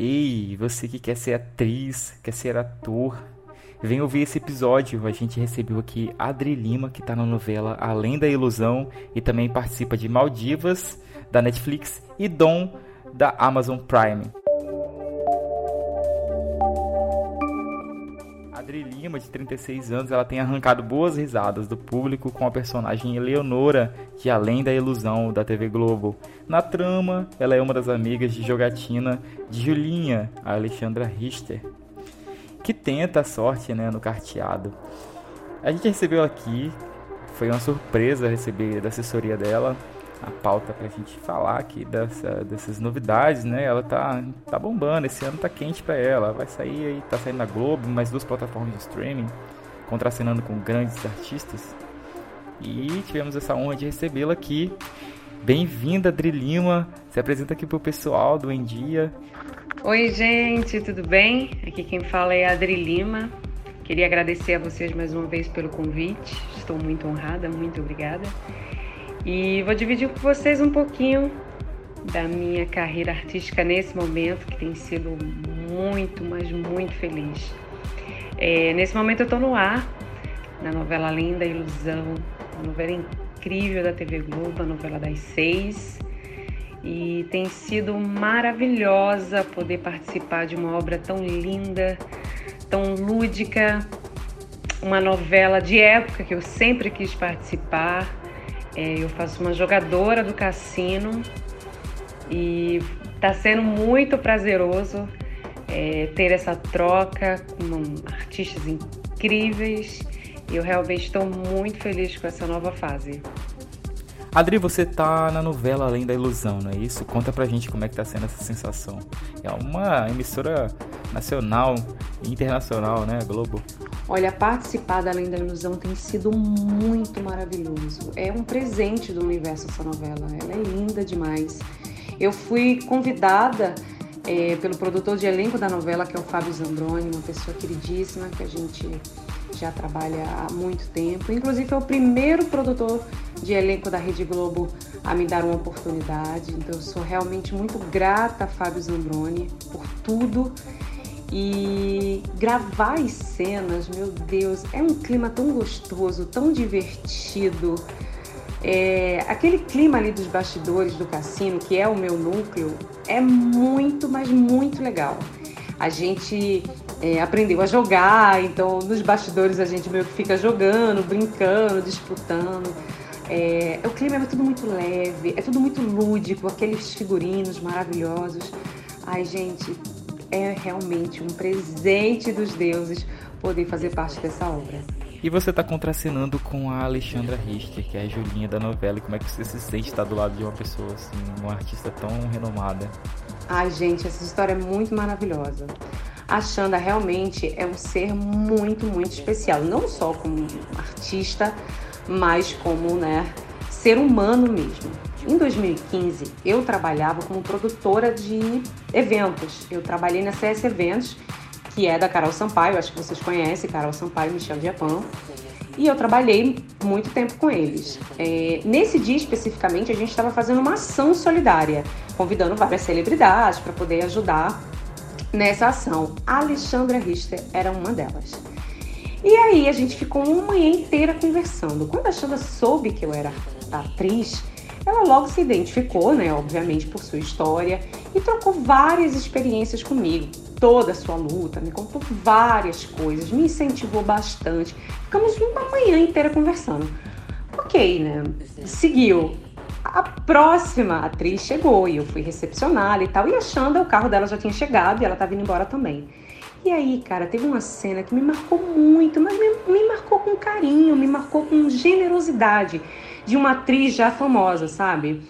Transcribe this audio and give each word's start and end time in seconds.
Ei, 0.00 0.56
você 0.56 0.86
que 0.86 1.00
quer 1.00 1.16
ser 1.16 1.34
atriz, 1.34 2.16
quer 2.22 2.30
ser 2.30 2.56
ator, 2.56 3.20
vem 3.82 4.00
ouvir 4.00 4.20
esse 4.20 4.38
episódio. 4.38 5.04
A 5.04 5.10
gente 5.10 5.40
recebeu 5.40 5.80
aqui 5.80 6.14
Adri 6.16 6.54
Lima, 6.54 6.88
que 6.88 7.00
está 7.00 7.16
na 7.16 7.26
novela 7.26 7.76
Além 7.80 8.16
da 8.16 8.28
Ilusão 8.28 8.90
e 9.12 9.20
também 9.20 9.48
participa 9.48 9.96
de 9.96 10.08
Maldivas, 10.08 11.02
da 11.32 11.42
Netflix, 11.42 12.00
e 12.16 12.28
Dom, 12.28 12.78
da 13.12 13.34
Amazon 13.40 13.76
Prime. 13.76 14.22
Adri 18.68 18.82
Lima, 18.82 19.18
de 19.18 19.30
36 19.30 19.90
anos, 19.92 20.12
ela 20.12 20.26
tem 20.26 20.40
arrancado 20.40 20.82
boas 20.82 21.16
risadas 21.16 21.66
do 21.66 21.74
público 21.74 22.30
com 22.30 22.46
a 22.46 22.50
personagem 22.50 23.16
Eleonora, 23.16 23.94
de 24.18 24.28
Além 24.28 24.62
da 24.62 24.70
Ilusão, 24.70 25.32
da 25.32 25.42
TV 25.42 25.70
Globo. 25.70 26.14
Na 26.46 26.60
trama, 26.60 27.26
ela 27.40 27.56
é 27.56 27.62
uma 27.62 27.72
das 27.72 27.88
amigas 27.88 28.34
de 28.34 28.42
jogatina 28.42 29.22
de 29.48 29.62
Julinha, 29.62 30.30
a 30.44 30.52
Alexandra 30.52 31.06
Richter, 31.06 31.62
que 32.62 32.74
tenta 32.74 33.20
a 33.20 33.24
sorte 33.24 33.72
né, 33.72 33.90
no 33.90 34.00
carteado. 34.00 34.70
A 35.62 35.72
gente 35.72 35.88
recebeu 35.88 36.22
aqui, 36.22 36.70
foi 37.36 37.48
uma 37.48 37.60
surpresa 37.60 38.28
receber 38.28 38.82
da 38.82 38.90
assessoria 38.90 39.38
dela 39.38 39.74
a 40.22 40.30
pauta 40.30 40.72
pra 40.72 40.88
gente 40.88 41.16
falar 41.20 41.58
aqui 41.58 41.84
dessa, 41.84 42.44
dessas 42.44 42.80
novidades, 42.80 43.44
né? 43.44 43.64
Ela 43.64 43.82
tá, 43.82 44.22
tá 44.46 44.58
bombando, 44.58 45.06
esse 45.06 45.24
ano 45.24 45.38
tá 45.38 45.48
quente 45.48 45.82
pra 45.82 45.96
ela. 45.96 46.32
Vai 46.32 46.46
sair 46.46 46.86
aí, 46.86 47.02
tá 47.08 47.16
saindo 47.18 47.38
na 47.38 47.46
Globo, 47.46 47.88
mais 47.88 48.10
duas 48.10 48.24
plataformas 48.24 48.72
de 48.72 48.80
streaming, 48.80 49.26
contracenando 49.88 50.42
com 50.42 50.58
grandes 50.58 51.04
artistas. 51.04 51.74
E 52.60 53.02
tivemos 53.06 53.36
essa 53.36 53.54
honra 53.54 53.76
de 53.76 53.86
recebê-la 53.86 54.32
aqui. 54.32 54.72
Bem-vinda, 55.44 56.08
Adri 56.08 56.30
Lima. 56.30 56.88
Se 57.10 57.20
apresenta 57.20 57.54
aqui 57.54 57.64
pro 57.64 57.78
pessoal 57.78 58.38
do 58.38 58.50
Em 58.50 58.64
Dia. 58.64 59.12
Oi, 59.84 60.10
gente, 60.10 60.80
tudo 60.80 61.06
bem? 61.06 61.50
Aqui 61.64 61.84
quem 61.84 62.00
fala 62.00 62.34
é 62.34 62.46
a 62.46 62.52
Adri 62.52 62.74
Lima. 62.74 63.30
Queria 63.84 64.06
agradecer 64.06 64.54
a 64.54 64.58
vocês 64.58 64.92
mais 64.92 65.14
uma 65.14 65.26
vez 65.26 65.46
pelo 65.48 65.68
convite. 65.68 66.36
Estou 66.56 66.76
muito 66.76 67.06
honrada, 67.06 67.48
muito 67.48 67.80
obrigada. 67.80 68.28
E 69.24 69.62
vou 69.62 69.74
dividir 69.74 70.08
com 70.08 70.20
vocês 70.20 70.60
um 70.60 70.70
pouquinho 70.70 71.30
da 72.12 72.22
minha 72.22 72.64
carreira 72.66 73.12
artística 73.12 73.62
nesse 73.64 73.96
momento, 73.96 74.46
que 74.46 74.56
tem 74.56 74.74
sido 74.74 75.16
muito, 75.70 76.24
mas 76.24 76.50
muito 76.50 76.92
feliz. 76.94 77.54
É, 78.38 78.72
nesse 78.72 78.96
momento 78.96 79.20
eu 79.20 79.24
estou 79.24 79.38
no 79.38 79.54
ar, 79.54 79.86
na 80.62 80.72
novela 80.72 81.10
Linda 81.10 81.44
Ilusão, 81.44 82.14
uma 82.54 82.68
novela 82.68 82.92
incrível 82.92 83.82
da 83.82 83.92
TV 83.92 84.20
Globo, 84.20 84.62
a 84.62 84.66
novela 84.66 84.98
das 84.98 85.18
seis. 85.18 85.98
E 86.82 87.26
tem 87.30 87.46
sido 87.46 87.94
maravilhosa 87.94 89.42
poder 89.42 89.78
participar 89.78 90.46
de 90.46 90.54
uma 90.54 90.76
obra 90.76 90.96
tão 90.96 91.18
linda, 91.18 91.98
tão 92.70 92.94
lúdica, 92.94 93.80
uma 94.80 95.00
novela 95.00 95.60
de 95.60 95.78
época 95.78 96.22
que 96.22 96.32
eu 96.32 96.40
sempre 96.40 96.88
quis 96.88 97.12
participar 97.14 98.17
é, 98.76 99.02
eu 99.02 99.08
faço 99.08 99.40
uma 99.40 99.52
jogadora 99.52 100.22
do 100.22 100.34
cassino 100.34 101.22
e 102.30 102.80
está 103.14 103.32
sendo 103.34 103.62
muito 103.62 104.16
prazeroso 104.16 105.08
é, 105.66 106.06
ter 106.14 106.32
essa 106.32 106.54
troca 106.54 107.44
com 107.58 107.94
artistas 108.12 108.66
incríveis. 108.66 110.00
Eu 110.50 110.62
realmente 110.62 111.06
estou 111.06 111.26
muito 111.26 111.78
feliz 111.78 112.16
com 112.16 112.26
essa 112.26 112.46
nova 112.46 112.72
fase. 112.72 113.22
Adri, 114.34 114.58
você 114.58 114.84
tá 114.84 115.30
na 115.30 115.42
novela 115.42 115.86
Além 115.86 116.06
da 116.06 116.14
Ilusão, 116.14 116.58
não 116.62 116.70
é 116.70 116.76
isso? 116.76 117.04
Conta 117.04 117.32
pra 117.32 117.44
gente 117.44 117.70
como 117.70 117.84
é 117.84 117.88
que 117.88 117.96
tá 117.96 118.04
sendo 118.04 118.26
essa 118.26 118.42
sensação. 118.44 118.98
É 119.42 119.50
uma 119.50 120.08
emissora 120.08 120.68
nacional 121.12 121.74
internacional, 122.24 123.04
né, 123.06 123.18
Globo? 123.26 123.62
Olha, 124.08 124.32
participar 124.32 125.02
da 125.02 125.10
Além 125.10 125.28
da 125.28 125.36
Ilusão 125.36 125.76
tem 125.76 125.94
sido 125.94 126.30
muito 126.32 127.22
maravilhoso. 127.22 128.10
É 128.16 128.32
um 128.32 128.42
presente 128.42 129.12
do 129.12 129.22
universo 129.22 129.66
essa 129.68 129.82
novela. 129.82 130.26
Ela 130.40 130.54
é 130.54 130.62
linda 130.62 131.04
demais. 131.04 131.58
Eu 132.18 132.32
fui 132.32 132.80
convidada 132.86 133.74
é, 134.26 134.56
pelo 134.56 134.78
produtor 134.78 135.18
de 135.18 135.26
elenco 135.26 135.58
da 135.58 135.68
novela, 135.68 136.06
que 136.06 136.16
é 136.16 136.20
o 136.20 136.22
Fábio 136.22 136.52
Zambroni, 136.52 137.10
uma 137.12 137.22
pessoa 137.22 137.54
queridíssima 137.54 138.28
que 138.28 138.42
a 138.42 138.46
gente 138.46 138.88
já 139.58 139.70
trabalha 139.70 140.24
há 140.24 140.52
muito 140.52 140.88
tempo. 140.88 141.30
Inclusive, 141.30 141.68
foi 141.68 141.78
o 141.78 141.82
primeiro 141.82 142.46
produtor 142.46 143.02
de 143.42 143.52
elenco 143.52 143.90
da 143.90 143.98
Rede 143.98 144.24
Globo 144.24 144.68
a 145.04 145.14
me 145.14 145.26
dar 145.26 145.44
uma 145.44 145.54
oportunidade. 145.54 146.52
Então, 146.52 146.74
eu 146.74 146.82
sou 146.82 147.02
realmente 147.02 147.54
muito 147.54 147.78
grata 147.90 148.44
a 148.44 148.46
Fábio 148.46 148.80
Zambroni 148.80 149.50
por 149.70 149.86
tudo. 150.02 150.52
E 151.30 152.22
gravar 152.38 152.98
as 152.98 153.12
cenas, 153.12 153.88
meu 153.88 154.06
Deus, 154.06 154.62
é 154.72 154.82
um 154.82 154.94
clima 154.94 155.28
tão 155.28 155.50
gostoso, 155.52 156.24
tão 156.24 156.52
divertido. 156.52 157.74
É, 158.64 159.24
aquele 159.28 159.58
clima 159.58 159.98
ali 159.98 160.10
dos 160.10 160.26
bastidores 160.26 160.94
do 160.94 161.06
cassino, 161.06 161.58
que 161.58 161.76
é 161.76 161.86
o 161.86 161.96
meu 161.96 162.16
núcleo, 162.16 162.74
é 163.06 163.20
muito, 163.20 164.08
mas 164.08 164.28
muito 164.28 164.82
legal. 164.82 165.18
A 165.78 165.88
gente 165.88 166.64
é, 167.00 167.20
aprendeu 167.20 167.60
a 167.60 167.66
jogar, 167.66 168.42
então 168.42 168.80
nos 168.80 169.02
bastidores 169.02 169.60
a 169.60 169.64
gente 169.64 169.88
meio 169.88 170.04
que 170.04 170.12
fica 170.12 170.36
jogando, 170.36 171.06
brincando, 171.06 171.82
disputando. 171.82 172.74
É, 173.30 173.78
o 173.84 173.90
clima 173.90 174.16
é 174.16 174.20
tudo 174.20 174.42
muito 174.42 174.66
leve, 174.66 175.34
é 175.36 175.42
tudo 175.42 175.60
muito 175.60 175.80
lúdico, 175.82 176.48
aqueles 176.48 176.94
figurinos 176.94 177.60
maravilhosos. 177.60 178.50
Ai, 179.06 179.24
gente, 179.24 179.76
é 180.30 180.52
realmente 180.52 181.22
um 181.22 181.26
presente 181.26 182.32
dos 182.32 182.54
deuses 182.54 183.06
poder 183.40 183.66
fazer 183.66 183.94
parte 183.94 184.20
dessa 184.20 184.46
obra. 184.46 184.80
E 185.20 185.28
você 185.28 185.50
está 185.50 185.64
contracenando 185.64 186.38
com 186.38 186.70
a 186.70 186.84
Alexandra 186.84 187.36
Richter, 187.36 187.84
que 187.84 187.96
é 187.96 188.02
a 188.02 188.08
Julinha 188.08 188.46
da 188.46 188.60
novela. 188.60 188.98
E 188.98 189.00
como 189.00 189.16
é 189.16 189.18
que 189.18 189.28
você 189.28 189.44
se 189.44 189.58
sente 189.58 189.88
estar 189.88 190.04
do 190.04 190.14
lado 190.14 190.36
de 190.36 190.44
uma 190.44 190.52
pessoa 190.52 190.92
assim, 190.94 191.16
uma 191.40 191.52
artista 191.52 191.90
tão 191.90 192.08
renomada? 192.30 192.88
Ai, 193.48 193.68
gente, 193.70 194.06
essa 194.06 194.22
história 194.22 194.52
é 194.52 194.56
muito 194.56 194.94
maravilhosa. 194.94 195.66
A 196.28 196.40
Xanda 196.40 196.76
realmente 196.76 197.52
é 197.56 197.66
um 197.66 197.74
ser 197.74 198.14
muito, 198.14 198.86
muito 198.86 199.12
especial. 199.12 199.60
Não 199.62 199.88
só 199.88 200.12
como 200.12 200.46
artista, 200.76 201.52
mas 202.06 202.52
como, 202.62 202.94
né, 202.94 203.32
ser 203.70 203.98
humano 203.98 204.52
mesmo. 204.52 205.07
Em 205.26 205.36
2015, 205.36 206.32
eu 206.44 206.64
trabalhava 206.64 207.22
como 207.22 207.42
produtora 207.42 208.12
de 208.12 208.62
eventos. 208.92 209.66
Eu 209.70 209.82
trabalhei 209.82 210.22
na 210.22 210.32
CS 210.32 210.64
Eventos, 210.64 211.16
que 211.74 211.86
é 211.86 211.98
da 211.98 212.08
Carol 212.08 212.32
Sampaio, 212.32 212.78
acho 212.78 212.92
que 212.92 212.98
vocês 212.98 213.18
conhecem, 213.20 213.68
Carol 213.68 213.92
Sampaio 213.92 214.30
e 214.30 214.34
Michel 214.34 214.58
Diapan. 214.58 215.02
E 215.76 215.86
eu 215.86 215.94
trabalhei 215.94 216.64
muito 216.82 217.10
tempo 217.10 217.34
com 217.34 217.50
eles. 217.50 218.00
É, 218.18 218.60
nesse 218.64 218.98
dia 218.98 219.16
especificamente, 219.16 219.92
a 219.92 219.94
gente 219.94 220.10
estava 220.10 220.30
fazendo 220.30 220.60
uma 220.60 220.74
ação 220.74 221.14
solidária, 221.14 221.84
convidando 222.16 222.56
várias 222.56 222.80
celebridades 222.80 223.60
para 223.60 223.72
poder 223.72 224.04
ajudar 224.04 224.60
nessa 225.32 225.68
ação. 225.68 226.14
A 226.26 226.38
Alexandra 226.38 226.98
Richter 226.98 227.42
era 227.52 227.70
uma 227.70 227.92
delas. 227.92 228.32
E 229.22 229.36
aí 229.36 229.68
a 229.68 229.72
gente 229.72 229.96
ficou 229.96 230.22
uma 230.22 230.42
manhã 230.42 230.70
inteira 230.70 231.14
conversando. 231.14 231.86
Quando 231.86 232.06
a 232.06 232.08
Alexandra 232.08 232.38
soube 232.38 232.92
que 232.92 233.04
eu 233.04 233.12
era 233.12 233.32
atriz, 233.70 234.42
ela 234.84 235.02
logo 235.02 235.28
se 235.28 235.40
identificou, 235.40 236.14
né, 236.14 236.32
obviamente 236.32 236.86
por 236.86 237.02
sua 237.02 237.18
história, 237.18 237.80
e 238.14 238.20
trocou 238.20 238.52
várias 238.52 239.14
experiências 239.14 239.82
comigo. 239.82 240.28
Toda 240.58 240.92
a 240.92 240.94
sua 240.94 241.14
luta, 241.14 241.60
me 241.60 241.70
contou 241.70 242.00
várias 242.22 242.84
coisas, 242.84 243.30
me 243.30 243.44
incentivou 243.44 244.02
bastante. 244.02 244.74
Ficamos 245.04 245.36
uma 245.36 245.70
manhã 245.70 245.98
inteira 245.98 246.30
conversando. 246.30 246.88
Ok, 247.56 248.00
né? 248.00 248.24
Seguiu. 248.64 249.36
A 249.84 250.02
próxima 250.02 251.00
atriz 251.00 251.42
chegou 251.42 251.88
e 251.88 251.96
eu 251.96 252.04
fui 252.04 252.20
recepcioná-la 252.22 253.04
e 253.04 253.08
tal. 253.08 253.28
E 253.28 253.34
a 253.34 253.40
Xanda, 253.40 253.80
o 253.80 253.86
carro 253.86 254.08
dela 254.08 254.26
já 254.26 254.36
tinha 254.36 254.52
chegado 254.52 255.00
e 255.00 255.04
ela 255.04 255.14
estava 255.14 255.32
indo 255.34 255.42
embora 255.42 255.64
também. 255.64 256.08
E 256.64 256.70
aí, 256.70 257.02
cara, 257.06 257.26
teve 257.26 257.46
uma 257.46 257.60
cena 257.60 258.02
que 258.02 258.14
me 258.14 258.20
marcou 258.20 258.58
muito, 258.58 259.20
mas 259.20 259.38
me, 259.38 259.72
me 259.72 259.86
marcou 259.86 260.18
com 260.18 260.36
carinho, 260.36 260.96
me 260.96 261.06
marcou 261.06 261.46
com 261.46 261.70
generosidade 261.70 262.80
de 263.28 263.36
uma 263.36 263.50
atriz 263.50 263.94
já 263.94 264.10
famosa, 264.10 264.66
sabe? 264.66 265.20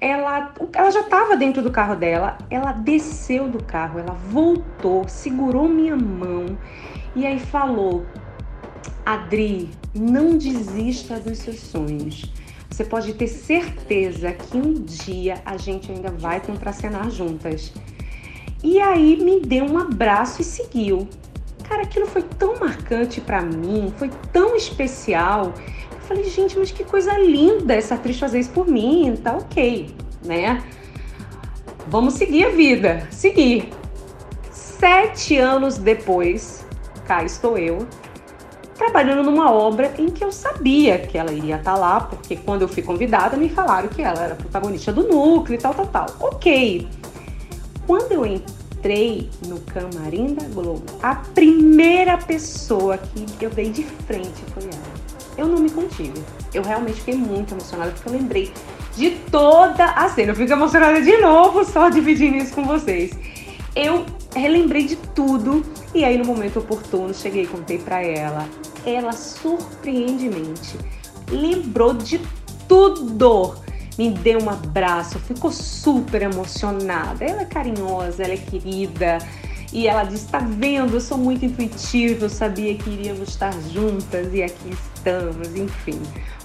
Ela, 0.00 0.54
ela 0.72 0.90
já 0.92 1.00
estava 1.00 1.36
dentro 1.36 1.60
do 1.60 1.70
carro 1.70 1.96
dela, 1.96 2.38
ela 2.48 2.70
desceu 2.70 3.48
do 3.48 3.62
carro, 3.62 3.98
ela 3.98 4.14
voltou, 4.14 5.06
segurou 5.08 5.68
minha 5.68 5.96
mão 5.96 6.56
e 7.14 7.26
aí 7.26 7.40
falou: 7.40 8.06
Adri, 9.04 9.68
não 9.92 10.38
desista 10.38 11.18
dos 11.18 11.38
seus 11.38 11.58
sonhos. 11.58 12.32
Você 12.70 12.84
pode 12.84 13.14
ter 13.14 13.26
certeza 13.26 14.32
que 14.32 14.56
um 14.56 14.72
dia 14.72 15.42
a 15.44 15.56
gente 15.56 15.90
ainda 15.90 16.10
vai 16.12 16.40
contracenar 16.40 17.10
juntas. 17.10 17.72
E 18.62 18.80
aí 18.80 19.16
me 19.16 19.40
deu 19.40 19.64
um 19.64 19.76
abraço 19.76 20.40
e 20.40 20.44
seguiu. 20.44 21.08
Cara, 21.68 21.82
aquilo 21.82 22.06
foi 22.06 22.22
tão 22.22 22.60
marcante 22.60 23.20
para 23.20 23.42
mim, 23.42 23.92
foi 23.96 24.08
tão 24.32 24.54
especial 24.54 25.52
falei, 26.10 26.24
gente, 26.28 26.58
mas 26.58 26.72
que 26.72 26.82
coisa 26.82 27.16
linda 27.18 27.72
essa 27.72 27.94
atriz 27.94 28.18
fazer 28.18 28.40
isso 28.40 28.50
por 28.50 28.66
mim, 28.66 29.16
tá 29.22 29.36
ok, 29.36 29.94
né? 30.24 30.60
Vamos 31.86 32.14
seguir 32.14 32.46
a 32.46 32.50
vida, 32.50 33.06
seguir. 33.12 33.68
sete 34.50 35.36
anos 35.36 35.78
depois, 35.78 36.66
cá 37.06 37.22
estou 37.22 37.56
eu, 37.56 37.86
trabalhando 38.74 39.22
numa 39.22 39.52
obra 39.52 39.94
em 39.98 40.08
que 40.08 40.24
eu 40.24 40.32
sabia 40.32 40.98
que 40.98 41.16
ela 41.16 41.32
iria 41.32 41.56
estar 41.56 41.76
lá, 41.76 42.00
porque 42.00 42.34
quando 42.34 42.62
eu 42.62 42.68
fui 42.68 42.82
convidada 42.82 43.36
me 43.36 43.48
falaram 43.48 43.88
que 43.88 44.02
ela 44.02 44.20
era 44.20 44.34
protagonista 44.34 44.92
do 44.92 45.06
núcleo 45.06 45.54
e 45.54 45.58
tal, 45.58 45.74
tal, 45.74 45.86
tal. 45.86 46.06
Ok. 46.18 46.88
Quando 47.86 48.12
eu 48.12 48.26
entrei 48.26 49.30
no 49.46 49.60
camarim 49.60 50.34
da 50.34 50.44
Globo, 50.48 50.82
a 51.02 51.14
primeira 51.14 52.18
pessoa 52.18 52.98
que 52.98 53.44
eu 53.44 53.50
dei 53.50 53.70
de 53.70 53.84
frente 53.84 54.42
foi 54.52 54.64
ela. 54.64 55.19
Eu 55.36 55.46
não 55.46 55.58
me 55.58 55.70
contive. 55.70 56.22
Eu 56.52 56.62
realmente 56.62 56.98
fiquei 57.00 57.14
muito 57.14 57.54
emocionada 57.54 57.92
porque 57.92 58.08
eu 58.08 58.12
lembrei 58.12 58.52
de 58.96 59.10
toda 59.30 59.84
a 59.84 60.08
cena. 60.08 60.32
Eu 60.32 60.36
fico 60.36 60.52
emocionada 60.52 61.00
de 61.00 61.16
novo 61.18 61.64
só 61.64 61.88
dividindo 61.88 62.36
isso 62.36 62.54
com 62.54 62.64
vocês. 62.64 63.12
Eu 63.74 64.04
relembrei 64.34 64.86
de 64.86 64.96
tudo 64.96 65.64
e 65.94 66.04
aí 66.04 66.18
no 66.18 66.24
momento 66.24 66.58
oportuno 66.58 67.14
cheguei 67.14 67.44
e 67.44 67.46
contei 67.46 67.78
para 67.78 68.02
ela 68.02 68.46
ela 68.84 69.12
surpreendentemente 69.12 70.78
lembrou 71.30 71.94
de 71.94 72.20
tudo. 72.68 73.54
Me 73.98 74.10
deu 74.10 74.42
um 74.42 74.48
abraço, 74.48 75.18
ficou 75.18 75.52
super 75.52 76.22
emocionada. 76.22 77.24
Ela 77.24 77.42
é 77.42 77.44
carinhosa, 77.44 78.22
ela 78.22 78.32
é 78.32 78.36
querida. 78.36 79.18
E 79.72 79.86
ela 79.86 80.04
disse: 80.04 80.28
Tá 80.28 80.38
vendo, 80.38 80.94
eu 80.94 81.00
sou 81.00 81.16
muito 81.16 81.44
intuitiva, 81.44 82.24
eu 82.24 82.30
sabia 82.30 82.74
que 82.76 82.90
iríamos 82.90 83.28
estar 83.28 83.52
juntas 83.70 84.32
e 84.32 84.42
aqui 84.42 84.70
estamos. 84.70 85.54
Enfim, 85.54 86.00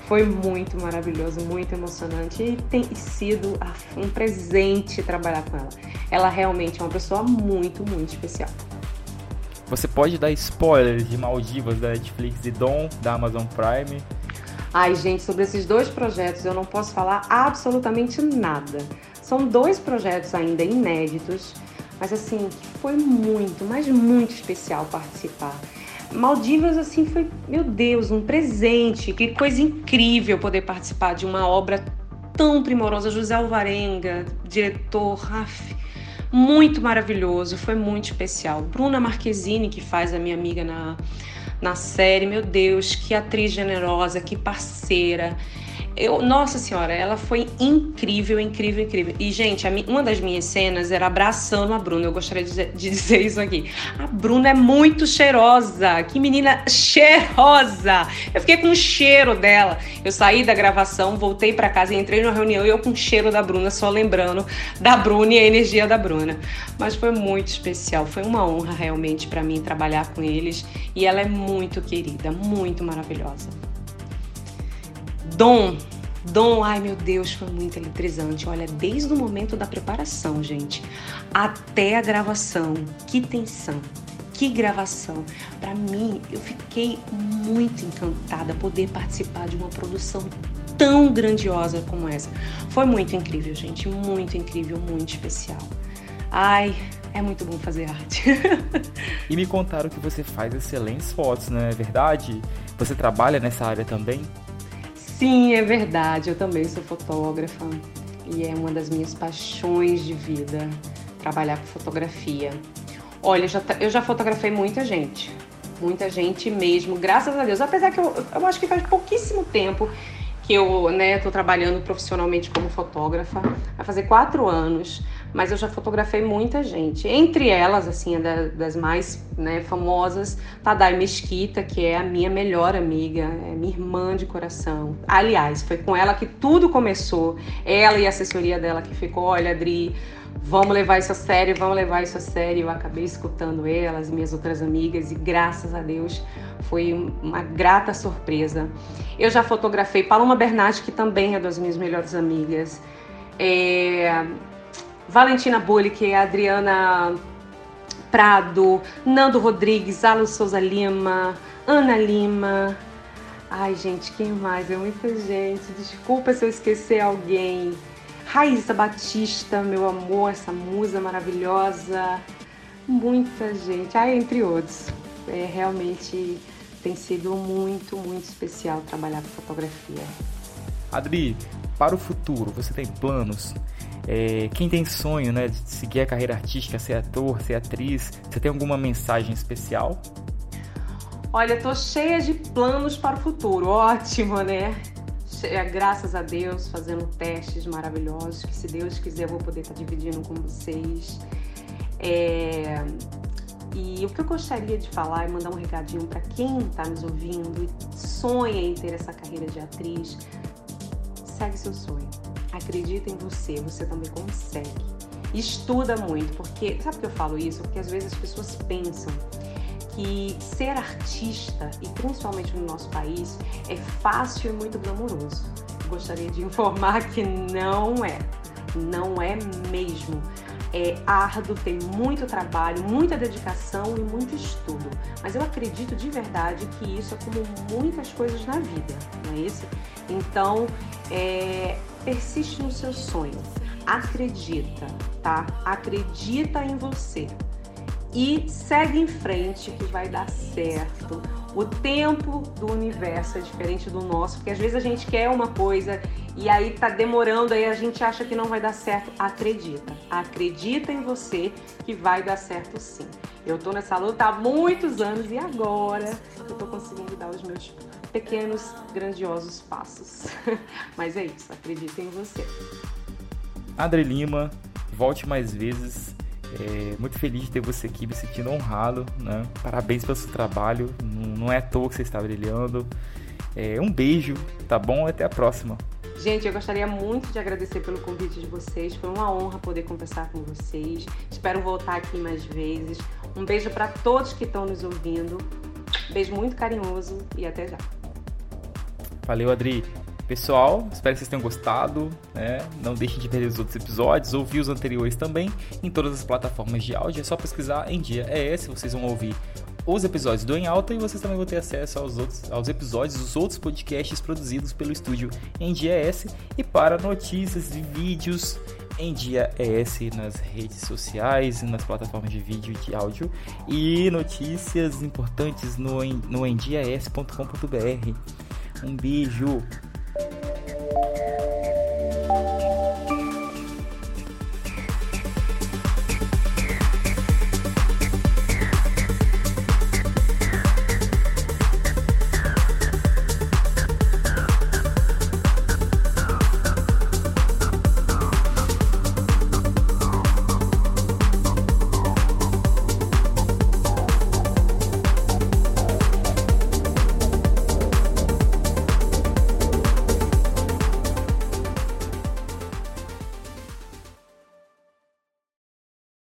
foi 0.07 0.23
muito 0.23 0.79
maravilhoso, 0.79 1.41
muito 1.41 1.73
emocionante 1.73 2.43
e 2.43 2.55
tem 2.69 2.83
sido 2.93 3.57
um 3.97 4.07
presente 4.09 5.01
trabalhar 5.01 5.43
com 5.43 5.57
ela. 5.57 5.69
Ela 6.11 6.29
realmente 6.29 6.79
é 6.79 6.83
uma 6.83 6.91
pessoa 6.91 7.23
muito, 7.23 7.83
muito 7.89 8.09
especial. 8.09 8.49
Você 9.67 9.87
pode 9.87 10.19
dar 10.19 10.31
spoilers 10.31 11.09
de 11.09 11.17
Maldivas 11.17 11.79
da 11.79 11.89
Netflix 11.89 12.45
e 12.45 12.51
Dom 12.51 12.87
da 13.01 13.13
Amazon 13.13 13.45
Prime? 13.47 13.99
Ai, 14.71 14.93
gente, 14.93 15.23
sobre 15.23 15.43
esses 15.43 15.65
dois 15.65 15.89
projetos 15.89 16.45
eu 16.45 16.53
não 16.53 16.65
posso 16.65 16.93
falar 16.93 17.25
absolutamente 17.29 18.21
nada. 18.21 18.77
São 19.23 19.47
dois 19.47 19.79
projetos 19.79 20.35
ainda 20.35 20.63
inéditos, 20.63 21.55
mas 21.99 22.13
assim, 22.13 22.47
foi 22.85 22.97
muito, 22.97 23.65
mas 23.65 23.87
muito 23.87 24.29
especial 24.29 24.85
participar. 24.85 25.59
Maldivas, 26.11 26.77
assim, 26.77 27.03
foi, 27.03 27.27
meu 27.47 27.63
Deus, 27.63 28.11
um 28.11 28.21
presente. 28.21 29.11
Que 29.11 29.29
coisa 29.29 29.59
incrível 29.59 30.37
poder 30.37 30.61
participar 30.61 31.15
de 31.15 31.25
uma 31.25 31.47
obra 31.47 31.83
tão 32.37 32.61
primorosa. 32.61 33.09
José 33.09 33.33
Alvarenga, 33.33 34.23
diretor, 34.47 35.19
af, 35.33 35.75
muito 36.31 36.79
maravilhoso, 36.79 37.57
foi 37.57 37.73
muito 37.73 38.03
especial. 38.03 38.61
Bruna 38.61 38.99
Marquezine, 38.99 39.67
que 39.67 39.81
faz 39.81 40.13
a 40.13 40.19
minha 40.19 40.35
amiga 40.35 40.63
na, 40.63 40.95
na 41.59 41.73
série, 41.73 42.27
meu 42.27 42.43
Deus, 42.43 42.93
que 42.93 43.15
atriz 43.15 43.51
generosa, 43.51 44.21
que 44.21 44.37
parceira. 44.37 45.35
Eu, 45.97 46.21
nossa 46.21 46.59
senhora, 46.59 46.93
ela 46.93 47.15
foi 47.15 47.47
incrível, 47.59 48.37
incrível, 48.39 48.83
incrível. 48.83 49.15
E, 49.17 49.31
gente, 49.31 49.65
uma 49.87 50.03
das 50.03 50.19
minhas 50.19 50.43
cenas 50.43 50.91
era 50.91 51.07
abraçando 51.07 51.73
a 51.73 51.79
Bruna. 51.79 52.05
Eu 52.05 52.11
gostaria 52.11 52.43
de 52.43 52.65
de 52.65 52.89
dizer, 52.89 53.21
isso 53.21 53.39
aqui. 53.39 53.69
A 53.97 54.07
Bruna 54.07 54.49
é 54.49 54.53
muito 54.53 55.07
cheirosa. 55.07 56.03
Que 56.03 56.19
menina 56.19 56.63
cheirosa! 56.67 58.07
Eu 58.33 58.41
fiquei 58.41 58.57
com 58.57 58.69
o 58.69 58.75
cheiro 58.75 59.35
dela. 59.35 59.77
Eu 60.03 60.11
saí 60.11 60.43
da 60.43 60.53
gravação, 60.53 61.17
voltei 61.17 61.53
para 61.53 61.69
casa 61.69 61.93
e 61.93 61.97
entrei 61.97 62.21
na 62.21 62.31
reunião 62.31 62.65
e 62.65 62.69
eu 62.69 62.79
com 62.79 62.91
o 62.91 62.95
cheiro 62.95 63.31
da 63.31 63.41
Bruna, 63.41 63.71
só 63.71 63.89
lembrando 63.89 64.45
da 64.79 64.97
Bruna 64.97 65.33
e 65.33 65.39
a 65.39 65.43
energia 65.43 65.87
da 65.87 65.97
Bruna. 65.97 66.37
Mas 66.77 66.95
foi 66.95 67.11
muito 67.11 67.47
especial. 67.47 68.05
Foi 68.05 68.23
uma 68.23 68.47
honra 68.47 68.73
realmente 68.73 69.27
para 69.27 69.43
mim 69.43 69.61
trabalhar 69.61 70.13
com 70.13 70.21
eles. 70.21 70.65
E 70.95 71.05
ela 71.05 71.21
é 71.21 71.25
muito 71.25 71.81
querida, 71.81 72.31
muito 72.31 72.83
maravilhosa. 72.83 73.74
Dom. 75.35 75.77
Dom, 76.31 76.63
ai 76.63 76.79
meu 76.79 76.95
Deus, 76.95 77.33
foi 77.33 77.49
muito 77.49 77.77
eletrizante. 77.77 78.49
Olha, 78.49 78.65
desde 78.65 79.13
o 79.13 79.17
momento 79.17 79.55
da 79.55 79.65
preparação, 79.65 80.41
gente, 80.41 80.81
até 81.33 81.97
a 81.97 82.01
gravação. 82.01 82.73
Que 83.05 83.21
tensão, 83.21 83.79
que 84.33 84.49
gravação. 84.49 85.23
Para 85.59 85.75
mim, 85.75 86.21
eu 86.31 86.39
fiquei 86.39 86.97
muito 87.11 87.85
encantada 87.85 88.53
poder 88.55 88.89
participar 88.89 89.47
de 89.47 89.55
uma 89.55 89.67
produção 89.67 90.27
tão 90.77 91.13
grandiosa 91.13 91.81
como 91.81 92.07
essa. 92.07 92.29
Foi 92.69 92.85
muito 92.85 93.15
incrível, 93.15 93.53
gente, 93.53 93.87
muito 93.87 94.35
incrível, 94.35 94.79
muito 94.79 95.09
especial. 95.09 95.59
Ai, 96.31 96.75
é 97.13 97.21
muito 97.21 97.45
bom 97.45 97.57
fazer 97.59 97.89
arte. 97.89 98.23
e 99.29 99.35
me 99.35 99.45
contaram 99.45 99.89
que 99.89 99.99
você 99.99 100.23
faz 100.23 100.53
excelentes 100.53 101.11
fotos, 101.11 101.49
não 101.49 101.59
é 101.59 101.69
verdade? 101.69 102.41
Você 102.77 102.95
trabalha 102.95 103.39
nessa 103.39 103.65
área 103.65 103.85
também? 103.85 104.21
Sim, 105.17 105.55
é 105.55 105.61
verdade. 105.61 106.29
Eu 106.29 106.35
também 106.35 106.65
sou 106.65 106.83
fotógrafa 106.83 107.65
e 108.25 108.45
é 108.45 108.53
uma 108.53 108.71
das 108.71 108.89
minhas 108.89 109.13
paixões 109.13 110.03
de 110.03 110.13
vida 110.13 110.69
trabalhar 111.19 111.57
com 111.57 111.65
fotografia. 111.65 112.51
Olha, 113.23 113.43
eu 113.43 113.47
já, 113.47 113.61
eu 113.79 113.89
já 113.89 114.01
fotografei 114.01 114.51
muita 114.51 114.83
gente, 114.83 115.31
muita 115.81 116.09
gente 116.09 116.51
mesmo, 116.51 116.97
graças 116.97 117.35
a 117.37 117.45
Deus. 117.45 117.61
Apesar 117.61 117.91
que 117.91 117.99
eu, 117.99 118.13
eu 118.33 118.45
acho 118.45 118.59
que 118.59 118.67
faz 118.67 118.83
pouquíssimo 118.83 119.43
tempo 119.45 119.89
que 120.45 120.53
eu 120.53 120.89
né, 120.91 121.17
trabalhando 121.17 121.83
profissionalmente 121.83 122.49
como 122.49 122.69
fotógrafa, 122.69 123.41
vai 123.41 123.85
fazer 123.85 124.03
quatro 124.03 124.47
anos 124.47 125.03
mas 125.35 125.51
eu 125.51 125.57
já 125.57 125.67
fotografei 125.67 126.21
muita 126.21 126.63
gente. 126.63 127.09
Entre 127.09 127.49
elas, 127.49 127.89
assim, 127.89 128.17
das 128.55 128.73
mais 128.73 129.21
né, 129.37 129.59
famosas, 129.59 130.37
Tadai 130.63 130.95
Mesquita, 130.95 131.61
que 131.61 131.85
é 131.85 131.97
a 131.97 132.03
minha 132.03 132.29
melhor 132.29 132.73
amiga, 132.73 133.23
é 133.23 133.53
minha 133.53 133.73
irmã 133.73 134.15
de 134.15 134.25
coração. 134.25 134.95
Aliás, 135.05 135.61
foi 135.61 135.77
com 135.77 135.93
ela 135.93 136.13
que 136.13 136.25
tudo 136.25 136.69
começou. 136.69 137.37
Ela 137.65 137.97
e 137.97 138.05
a 138.05 138.09
assessoria 138.09 138.57
dela 138.57 138.81
que 138.81 138.95
ficou, 138.95 139.25
olha, 139.25 139.51
Adri, 139.51 139.93
vamos 140.43 140.73
levar 140.73 140.99
isso 140.99 141.11
a 141.11 141.15
sério, 141.15 141.55
vamos 141.57 141.75
levar 141.75 142.03
isso 142.03 142.17
a 142.17 142.21
sério. 142.21 142.63
Eu 142.63 142.69
acabei 142.69 143.03
escutando 143.03 143.65
elas, 143.65 144.09
minhas 144.09 144.33
outras 144.33 144.61
amigas, 144.61 145.11
e 145.11 145.15
graças 145.15 145.73
a 145.73 145.81
Deus 145.81 146.23
foi 146.69 146.93
uma 147.21 147.41
grata 147.41 147.93
surpresa. 147.93 148.69
Eu 149.17 149.29
já 149.29 149.43
fotografei 149.43 150.03
Paloma 150.03 150.35
Bernardi, 150.35 150.81
que 150.81 150.91
também 150.91 151.35
é 151.35 151.39
das 151.39 151.57
minhas 151.57 151.77
melhores 151.77 152.13
amigas. 152.13 152.81
É, 153.39 154.25
Valentina 155.07 155.59
Bullick, 155.59 156.13
Adriana 156.13 157.15
Prado, 158.11 158.81
Nando 159.05 159.39
Rodrigues, 159.39 160.03
Alan 160.03 160.25
Souza 160.25 160.59
Lima, 160.59 161.35
Ana 161.67 161.97
Lima. 161.97 162.77
Ai, 163.49 163.75
gente, 163.75 164.11
quem 164.13 164.31
mais? 164.31 164.69
É 164.71 164.75
muita 164.75 165.09
gente. 165.09 165.63
Desculpa 165.77 166.33
se 166.33 166.43
eu 166.43 166.49
esquecer 166.49 166.99
alguém. 166.99 167.73
Raíssa 168.25 168.73
Batista, 168.73 169.61
meu 169.61 169.87
amor, 169.87 170.31
essa 170.31 170.51
musa 170.51 170.99
maravilhosa. 170.99 172.19
Muita 172.87 173.53
gente. 173.53 173.97
Ai, 173.97 174.17
entre 174.17 174.43
outros. 174.43 174.87
É, 175.27 175.49
realmente 175.51 176.39
tem 176.83 176.95
sido 176.95 177.35
muito, 177.35 177.97
muito 177.97 178.25
especial 178.25 178.81
trabalhar 178.81 179.21
com 179.21 179.29
fotografia. 179.29 180.03
Adri, 180.91 181.35
para 181.77 181.95
o 181.95 181.97
futuro, 181.97 182.51
você 182.51 182.73
tem 182.73 182.85
planos? 182.85 183.55
É, 184.07 184.49
quem 184.53 184.69
tem 184.69 184.85
sonho 184.85 185.33
né, 185.33 185.47
de 185.47 185.57
seguir 185.65 186.01
a 186.01 186.05
carreira 186.05 186.35
artística, 186.35 186.77
ser 186.77 186.93
ator, 186.93 187.41
ser 187.41 187.55
atriz, 187.55 188.11
você 188.29 188.39
tem 188.39 188.49
alguma 188.49 188.77
mensagem 188.77 189.33
especial? 189.33 189.99
Olha, 191.33 191.59
tô 191.59 191.73
cheia 191.73 192.21
de 192.21 192.33
planos 192.33 192.95
para 192.95 193.17
o 193.17 193.19
futuro. 193.19 193.67
Ótimo, 193.67 194.41
né? 194.41 194.75
Graças 195.71 196.15
a 196.15 196.21
Deus, 196.21 196.67
fazendo 196.67 197.05
testes 197.17 197.65
maravilhosos, 197.65 198.43
que 198.43 198.55
se 198.55 198.67
Deus 198.67 198.99
quiser 198.99 199.23
eu 199.23 199.29
vou 199.29 199.39
poder 199.39 199.61
estar 199.61 199.73
dividindo 199.73 200.21
com 200.21 200.35
vocês. 200.35 201.19
É... 201.99 202.85
E 203.75 204.05
o 204.05 204.09
que 204.09 204.21
eu 204.21 204.25
gostaria 204.25 204.77
de 204.77 204.89
falar 204.89 205.27
e 205.27 205.31
mandar 205.31 205.49
um 205.49 205.55
recadinho 205.55 206.07
para 206.07 206.21
quem 206.21 206.59
está 206.59 206.87
nos 206.87 207.03
ouvindo 207.03 207.63
e 207.63 207.97
sonha 207.97 208.61
em 208.61 208.73
ter 208.73 208.93
essa 208.93 209.11
carreira 209.11 209.47
de 209.47 209.59
atriz, 209.59 210.17
segue 211.25 211.57
seu 211.57 211.73
sonho 211.73 212.07
Acredita 212.55 213.09
em 213.09 213.17
você, 213.17 213.59
você 213.59 213.85
também 213.85 214.09
consegue. 214.11 214.69
Estuda 215.33 215.97
muito, 215.97 216.37
porque 216.37 216.81
sabe 216.81 216.99
que 216.99 217.05
eu 217.05 217.09
falo 217.09 217.37
isso? 217.37 217.61
Porque 217.61 217.79
às 217.79 217.91
vezes 217.91 218.13
as 218.13 218.19
pessoas 218.19 218.55
pensam 218.55 219.11
que 219.95 220.35
ser 220.39 220.69
artista, 220.69 221.71
e 221.81 221.87
principalmente 221.89 222.55
no 222.55 222.65
nosso 222.65 222.89
país, 222.89 223.39
é 223.69 223.77
fácil 223.77 224.51
e 224.51 224.53
muito 224.53 224.77
glamouroso. 224.79 225.45
Gostaria 225.87 226.29
de 226.29 226.43
informar 226.45 227.09
que 227.09 227.23
não 227.23 228.03
é. 228.03 228.19
Não 228.75 229.21
é 229.21 229.37
mesmo. 229.71 230.21
É 230.73 230.97
árduo, 231.07 231.55
tem 231.55 231.79
muito 231.95 232.25
trabalho, 232.25 232.83
muita 232.83 233.15
dedicação 233.15 233.95
e 233.97 234.01
muito 234.01 234.35
estudo. 234.35 234.89
Mas 235.23 235.33
eu 235.33 235.41
acredito 235.41 235.95
de 235.95 236.09
verdade 236.09 236.67
que 236.77 236.99
isso 236.99 237.15
é 237.15 237.17
como 237.23 237.41
muitas 237.71 238.09
coisas 238.09 238.45
na 238.45 238.59
vida, 238.59 238.93
não 239.25 239.33
é 239.33 239.37
isso? 239.37 239.65
Então, 240.09 240.67
é, 241.09 241.77
persiste 242.03 242.61
no 242.61 242.71
seu 242.71 242.91
sonho. 242.91 243.41
Acredita, 243.85 244.87
tá? 245.23 245.45
Acredita 245.63 246.61
em 246.61 246.75
você. 246.75 247.27
E 248.15 248.45
segue 248.47 248.97
em 248.97 249.07
frente 249.07 249.71
que 249.71 249.83
vai 249.83 250.07
dar 250.07 250.29
certo. 250.29 251.21
O 251.53 251.65
tempo 251.65 252.39
do 252.59 252.71
universo 252.71 253.37
é 253.37 253.41
diferente 253.41 253.89
do 253.89 254.01
nosso, 254.01 254.37
porque 254.37 254.51
às 254.51 254.57
vezes 254.57 254.75
a 254.75 254.79
gente 254.79 255.05
quer 255.05 255.29
uma 255.29 255.47
coisa 255.47 256.01
e 256.37 256.47
aí 256.49 256.71
tá 256.71 256.89
demorando, 256.89 257.53
aí 257.53 257.65
a 257.65 257.73
gente 257.73 258.03
acha 258.03 258.23
que 258.23 258.33
não 258.33 258.45
vai 258.45 258.61
dar 258.61 258.73
certo. 258.73 259.11
Acredita, 259.19 259.93
acredita 260.09 260.93
em 260.93 261.01
você 261.03 261.51
que 261.85 261.93
vai 261.93 262.23
dar 262.23 262.37
certo 262.37 262.79
sim. 262.79 263.05
Eu 263.45 263.57
tô 263.57 263.71
nessa 263.71 263.97
luta 263.97 264.25
há 264.25 264.31
muitos 264.31 265.01
anos 265.01 265.29
e 265.29 265.37
agora 265.37 266.17
eu 266.37 266.55
tô 266.55 266.65
conseguindo 266.67 267.15
dar 267.17 267.29
os 267.29 267.43
meus 267.43 267.73
pequenos, 268.13 268.73
grandiosos 268.93 269.61
passos. 269.61 270.27
Mas 270.95 271.17
é 271.17 271.25
isso, 271.25 271.51
acredita 271.51 272.01
em 272.01 272.09
você. 272.11 272.45
Adri 273.77 274.03
Lima, 274.03 274.49
volte 274.93 275.27
mais 275.27 275.53
vezes. 275.53 276.15
É, 276.59 276.95
muito 276.99 277.19
feliz 277.19 277.43
de 277.43 277.51
ter 277.51 277.59
você 277.59 277.87
aqui, 277.87 278.07
me 278.07 278.13
sentindo 278.13 278.49
honrado. 278.49 279.05
Né? 279.19 279.43
Parabéns 279.61 280.03
pelo 280.03 280.15
seu 280.15 280.31
trabalho. 280.31 280.93
Não, 281.03 281.45
não 281.45 281.51
é 281.51 281.57
à 281.57 281.61
toa 281.61 281.89
que 281.89 281.95
você 281.95 282.01
está 282.01 282.19
brilhando. 282.21 282.85
É, 283.55 283.79
um 283.79 283.91
beijo, 283.91 284.33
tá 284.67 284.77
bom? 284.77 285.07
Até 285.07 285.23
a 285.23 285.29
próxima. 285.29 285.77
Gente, 286.17 286.47
eu 286.47 286.53
gostaria 286.53 286.87
muito 286.87 287.31
de 287.31 287.37
agradecer 287.37 287.81
pelo 287.81 287.99
convite 287.99 288.39
de 288.39 288.47
vocês. 288.47 288.95
Foi 288.95 289.09
uma 289.09 289.31
honra 289.31 289.59
poder 289.59 289.83
conversar 289.83 290.29
com 290.31 290.41
vocês. 290.43 291.05
Espero 291.29 291.61
voltar 291.61 291.97
aqui 291.97 292.17
mais 292.17 292.43
vezes. 292.45 292.97
Um 293.35 293.43
beijo 293.43 293.69
para 293.69 293.87
todos 293.87 294.33
que 294.33 294.45
estão 294.45 294.65
nos 294.65 294.83
ouvindo. 294.83 295.37
Beijo 296.11 296.33
muito 296.33 296.55
carinhoso 296.55 297.17
e 297.37 297.45
até 297.45 297.67
já. 297.67 297.77
Valeu, 299.25 299.51
Adri. 299.51 299.83
Pessoal, 300.27 300.87
espero 300.91 301.13
que 301.13 301.19
vocês 301.19 301.29
tenham 301.29 301.41
gostado. 301.41 302.09
Né? 302.33 302.67
Não 302.83 302.95
deixem 302.95 303.19
de 303.19 303.27
ver 303.27 303.45
os 303.45 303.59
outros 303.59 303.75
episódios, 303.75 304.33
ouvir 304.33 304.59
os 304.59 304.69
anteriores 304.69 305.15
também 305.15 305.51
em 305.83 305.89
todas 305.89 306.13
as 306.13 306.23
plataformas 306.23 306.83
de 306.83 306.95
áudio. 306.95 307.21
É 307.21 307.23
só 307.23 307.35
pesquisar 307.35 307.91
em 307.91 308.01
dia 308.01 308.25
é 308.27 308.53
esse, 308.53 308.67
vocês 308.67 308.93
vão 308.93 309.03
ouvir 309.03 309.35
os 309.85 310.03
episódios 310.03 310.43
do 310.43 310.57
Em 310.57 310.65
Alta 310.65 310.93
e 310.95 310.97
vocês 310.97 311.21
também 311.21 311.37
vão 311.37 311.45
ter 311.45 311.57
acesso 311.57 311.99
aos, 311.99 312.17
outros, 312.17 312.51
aos 312.51 312.67
episódios 312.67 313.19
dos 313.19 313.35
outros 313.35 313.59
podcasts 313.59 314.19
produzidos 314.19 314.73
pelo 314.73 314.91
estúdio 314.91 315.29
em 315.59 315.73
Dia 315.73 315.93
S 315.93 316.27
e 316.57 316.63
para 316.63 316.97
notícias 316.97 317.75
e 317.75 317.81
vídeos 317.81 318.59
em 318.97 319.13
Dia 319.13 319.51
ES 319.59 320.15
nas 320.15 320.35
redes 320.37 320.79
sociais 320.81 321.61
nas 321.61 321.83
plataformas 321.83 322.31
de 322.31 322.39
vídeo 322.39 322.73
e 322.73 322.85
de 322.85 322.95
áudio 322.95 323.29
e 323.67 324.09
notícias 324.09 325.03
importantes 325.03 325.77
no, 325.77 326.03
no 326.03 326.47
endiaes.com.br. 326.47 328.13
Um 328.83 328.95
beijo! 328.95 329.61
thank 332.27 332.47
you 332.49 332.54